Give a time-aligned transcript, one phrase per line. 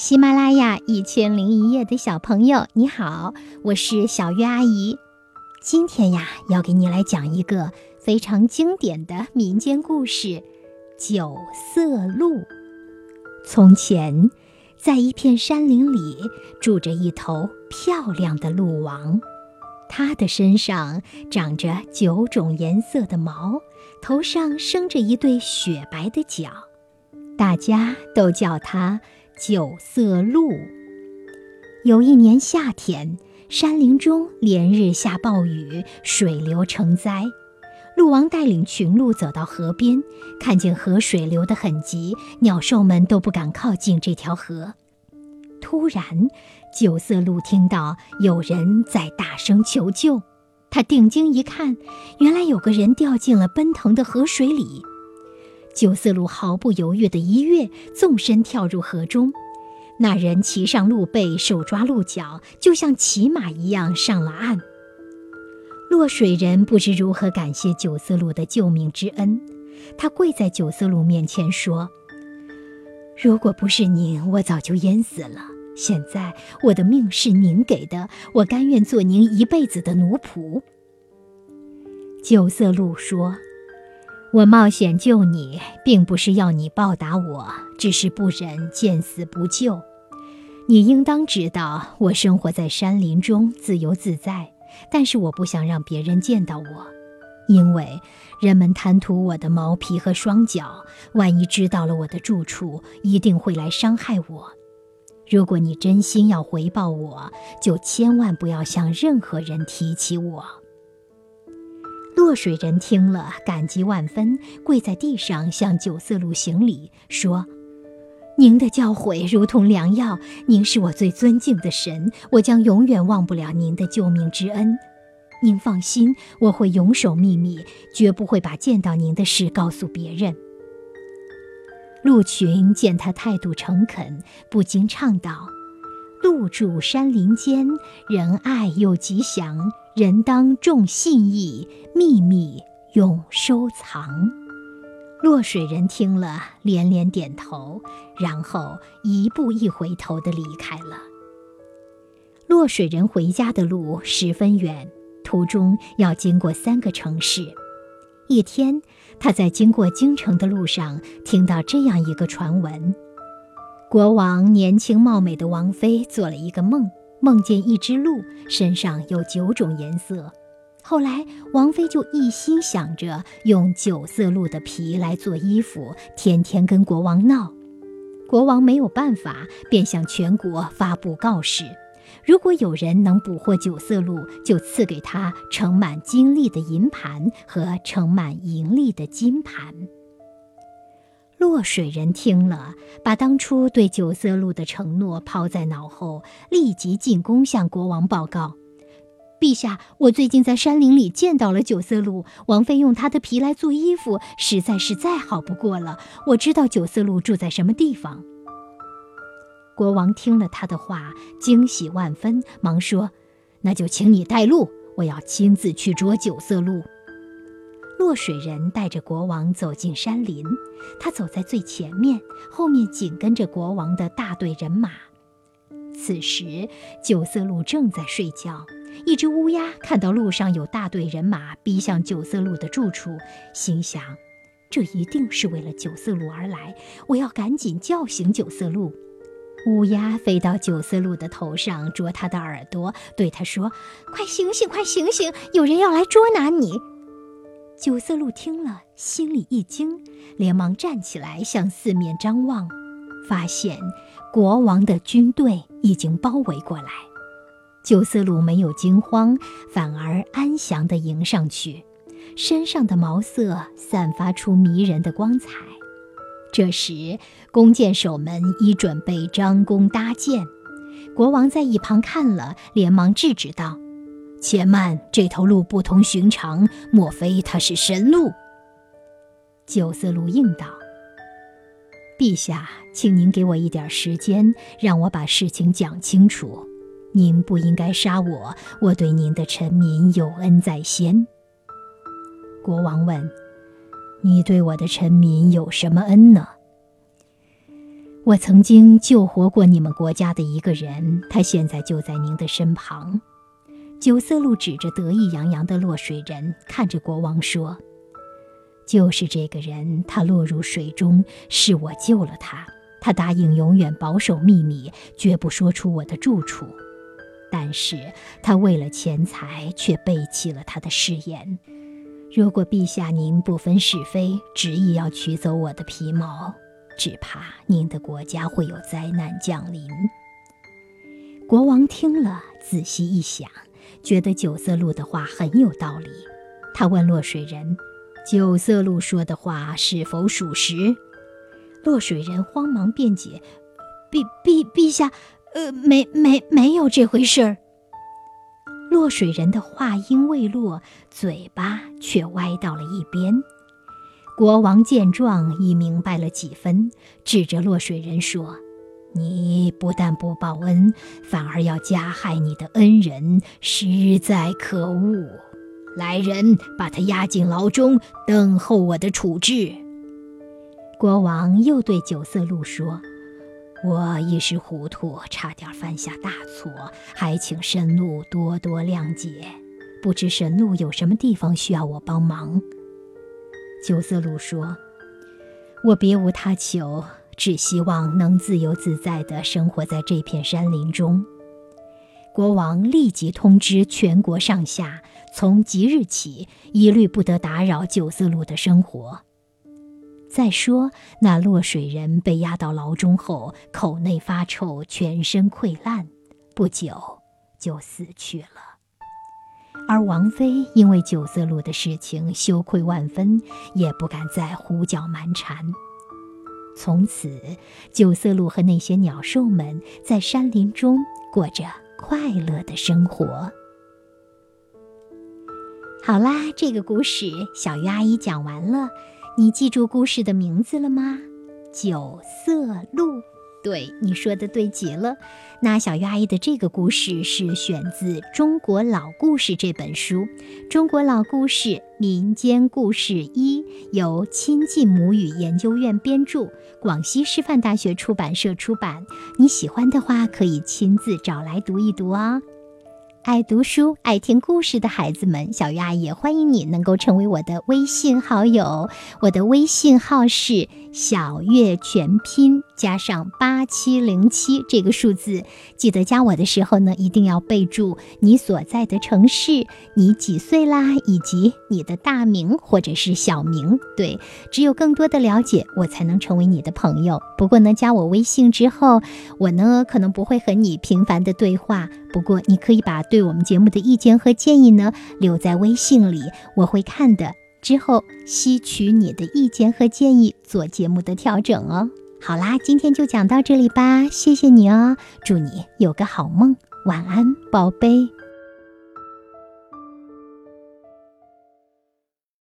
[0.00, 4.96] 喜马拉雅一千零一夜的小朋友，你好，我是小月阿姨。
[5.60, 10.28] 今天呀，要给你来讲一个非常经典的民间故事
[10.98, 11.36] 《九
[11.74, 12.30] 色鹿》。
[13.44, 14.30] 从前，
[14.78, 16.16] 在一片山林里，
[16.62, 19.20] 住着一头漂亮的鹿王，
[19.86, 23.60] 它的身上长着九种颜色的毛，
[24.00, 26.48] 头上生着一对雪白的角，
[27.36, 29.02] 大家都叫它。
[29.40, 30.52] 九色鹿。
[31.82, 33.16] 有一年夏天，
[33.48, 37.24] 山林中连日下暴雨，水流成灾。
[37.96, 40.02] 鹿王带领群鹿走到河边，
[40.38, 44.74] 看见河水流的很急，鸟兽们都不敢靠近这条河。
[45.62, 46.04] 突然，
[46.78, 50.20] 九色鹿听到有人在大声求救，
[50.68, 51.78] 他定睛一看，
[52.18, 54.82] 原来有个人掉进了奔腾的河水里。
[55.74, 59.32] 九色鹿毫不犹豫地一跃，纵身跳入河中。
[59.98, 64.60] 那人骑上鹿背，手抓鹿角，就像骑马一样上了岸。
[65.90, 69.40] 落水人不知如何感谢九色鹿的救命之恩，
[69.98, 71.88] 他跪在九色鹿面前说
[73.22, 75.42] ：“如果不是您，我早就淹死了。
[75.76, 80.62] 现在我的命是您给的，我甘愿做您一辈子的奴仆。”
[82.24, 83.36] 九色鹿说。
[84.32, 89.80] 我冒险救你，并不是要你报答我，只是不忍见死不救。
[90.68, 94.52] 你应当知道，我生活在山林中，自由自在，
[94.88, 96.64] 但是我不想让别人见到我，
[97.48, 98.00] 因为
[98.40, 100.84] 人们贪图我的毛皮和双脚，
[101.14, 104.48] 万一知道了我的住处，一定会来伤害我。
[105.28, 110.44] 如果你真心要回报我，就千万不要向任何人提起我。
[112.20, 117.46] 落水人听了，感激万分，跪在地上向九色鹿行礼，说
[118.36, 124.78] ：“您的教诲如同良药，您是我最尊敬的神，我将永远忘不了您的救命之恩。
[125.42, 127.58] 您放心，我会永守秘密，
[127.94, 130.36] 绝不会把见到您的事告诉别人。”
[132.04, 135.48] 鹿群见他态度诚恳，不禁唱道
[136.22, 137.66] ：“鹿住山林间，
[138.10, 142.62] 仁爱又吉祥。”人当重信义，秘密
[142.94, 144.30] 永收藏。
[145.20, 147.82] 落水人听了，连连点头，
[148.16, 150.96] 然后一步一回头的离开了。
[152.46, 154.88] 落水人回家的路十分远，
[155.24, 157.52] 途中要经过三个城市。
[158.28, 158.80] 一天，
[159.18, 162.94] 他在经过京城的路上，听到这样一个传闻：
[163.90, 166.88] 国王年轻貌美的王妃做了一个梦。
[167.20, 170.32] 梦见一只鹿身上有九种颜色，
[170.82, 177.52] 后来王妃就一心想着用九色鹿的皮来做衣服，天天跟国王闹。
[178.28, 181.64] 国王没有办法，便向全国发布告示：
[182.24, 189.74] 如果有人能捕获九色鹿，就赐给他盛满金粒的银盘和盛满银粒的金盘。
[191.40, 198.56] 落水人听了，把当初对九色鹿的承诺抛在脑后，立即进宫向国王报告
[199.40, 205.98] ：“陛下，我最近在山林里见到了九色鹿，王妃用它的皮来做衣服，实在是再好不过了。
[206.26, 208.22] 我知道九色鹿住在什么地方。”
[209.74, 213.10] 国王听了他的话，惊喜万分，忙说
[213.64, 214.68] ：“那就请你带路，
[214.98, 216.82] 我要亲自去捉九色鹿。”
[218.00, 220.42] 落水人带着国王走进山林，
[220.98, 222.18] 他走在最前面，
[222.50, 224.90] 后面紧跟着国王的大队人马。
[225.94, 226.66] 此时，
[227.04, 228.64] 九色鹿正在睡觉。
[229.04, 233.10] 一只乌鸦看到路上有大队人马逼向九色鹿的住处，
[233.52, 234.02] 心想：
[234.70, 236.74] 这一定是为了九色鹿而来，
[237.06, 238.94] 我要赶紧叫醒九色鹿。
[239.66, 243.70] 乌鸦飞到九色鹿的头上，啄它的耳朵，对它说
[244.10, 246.80] ：“快醒醒，快醒醒，有人要来捉拿你！”
[247.80, 250.04] 九色鹿听了，心里一惊，
[250.36, 252.68] 连忙站起来向四面张望，
[253.26, 253.78] 发现
[254.34, 256.90] 国王的军队已经包围过来。
[257.82, 259.38] 九色鹿没有惊慌，
[259.72, 261.82] 反而安详地迎上去，
[262.36, 265.48] 身上的毛色散发出迷人的光彩。
[266.52, 267.18] 这时，
[267.50, 270.46] 弓箭手们已准备张弓搭箭，
[271.16, 273.78] 国王在一旁看了，连忙制止道。
[274.40, 278.32] 且慢，这头鹿不同寻常，莫非它是神鹿？
[279.66, 280.66] 九色鹿应道
[282.18, 286.66] ：“陛下，请您给我一点时间，让我把事情讲清楚。
[287.12, 291.26] 您不应该杀我，我对您的臣民有恩在先。”
[292.64, 293.30] 国王问
[294.22, 296.48] ：“你对我的臣民有什么恩呢？”
[298.24, 303.20] 我曾经救活过你们国家的一个人，他现在就在您的身旁。”
[304.00, 307.76] 九色鹿指着得意洋洋的落水人，看着国王说
[308.88, 312.66] ：“就是这个人，他落入水中，是我救了他。
[312.98, 316.66] 他答应永远保守秘密，绝不说出我的住处。
[317.52, 318.10] 但是
[318.42, 321.58] 他为了钱财，却背弃了他的誓言。
[322.34, 326.54] 如果陛下您不分是非，执意要取走我的皮毛，
[326.96, 329.86] 只怕您的国家会有灾难降临。”
[331.46, 333.46] 国王听了，仔细一想。
[334.02, 336.08] 觉得九色鹿的话很有道理，
[336.74, 337.76] 他问落水人
[338.30, 340.96] ：“九色鹿说的话是否属实？”
[341.84, 343.40] 落水人慌忙辩解
[344.10, 345.10] ：“陛陛陛下，
[345.54, 347.56] 呃，没没没有这回事儿。”
[348.90, 353.42] 落水人的话音未落，嘴巴却歪到了一边。
[354.36, 356.90] 国王见状，已明白了几分，
[357.24, 358.56] 指着落水人说。
[359.12, 365.28] 你不但不报恩，反而要加害你的恩人，实在可恶！
[365.96, 369.74] 来人，把他押进牢中，等候我的处置。
[370.98, 373.00] 国王又对九色鹿说
[373.84, 376.70] ：“我一时糊涂，差点犯下大错，
[377.14, 379.44] 还请神鹿多多谅解。
[380.02, 382.62] 不知神鹿有什么地方需要我帮忙？”
[383.84, 384.76] 九色鹿说
[385.84, 387.02] ：“我别无他求。”
[387.40, 391.24] 只希望能自由自在地生活在这片山林中。
[392.34, 395.02] 国王立即通知全国上下，
[395.34, 399.22] 从即日起一律不得打扰九色鹿的生活。
[400.28, 400.90] 再说，
[401.22, 406.08] 那落水人被押到牢中后，口内发臭，全身溃烂，
[406.54, 406.92] 不久
[407.58, 408.76] 就死去了。
[409.88, 413.40] 而王妃因为九色鹿的事情羞愧万分，
[413.74, 415.56] 也不敢再胡搅蛮缠。
[416.76, 417.40] 从此，
[417.92, 420.98] 九色鹿和那些鸟兽们在山林中
[421.32, 421.64] 过着
[421.98, 423.52] 快乐的生活。
[426.02, 428.88] 好啦，这个故事小鱼阿姨讲完了，
[429.36, 431.18] 你记住故事的名字了吗？
[431.72, 432.54] 九色
[432.92, 433.20] 鹿。
[433.62, 435.16] 对，你说的对极了。
[435.60, 440.22] 那小鱼阿姨的这个故事是选自《中国老故事》这本书，
[440.70, 443.62] 《中国老故事民间故事一》，
[443.92, 446.48] 由亲近母语研究院编著，
[446.80, 449.04] 广西师范大学出版社出版。
[449.38, 452.40] 你喜欢的话，可以亲自找来读一读哦。
[453.22, 458.88] 爱读书、爱听故事的孩子们，小鱼阿姨欢迎你能够成为我的微信好友。
[459.20, 465.44] 我的微信号是小月全拼加上八七零七这个数字。
[465.76, 473.78] 记得加我的时候呢，一定要备注你所在的城市、你几岁啦，以及你的大名或者是小名。
[473.98, 474.18] 对，
[474.50, 477.20] 只有更多的了解，我才能成为你的朋友。
[477.36, 479.02] 不过呢，加我微信之后，
[479.38, 481.90] 我呢可能不会和你频繁的对话。
[482.12, 486.22] 不过你可以把对我们节目的意见和建议呢留在微信里，
[486.56, 487.32] 我会看的。
[487.60, 491.90] 之后吸取你的意见和建议，做节目的调整哦。
[492.22, 498.19] 好啦，今天就讲到这里吧，谢谢你哦，祝你有个好梦，晚安，宝贝。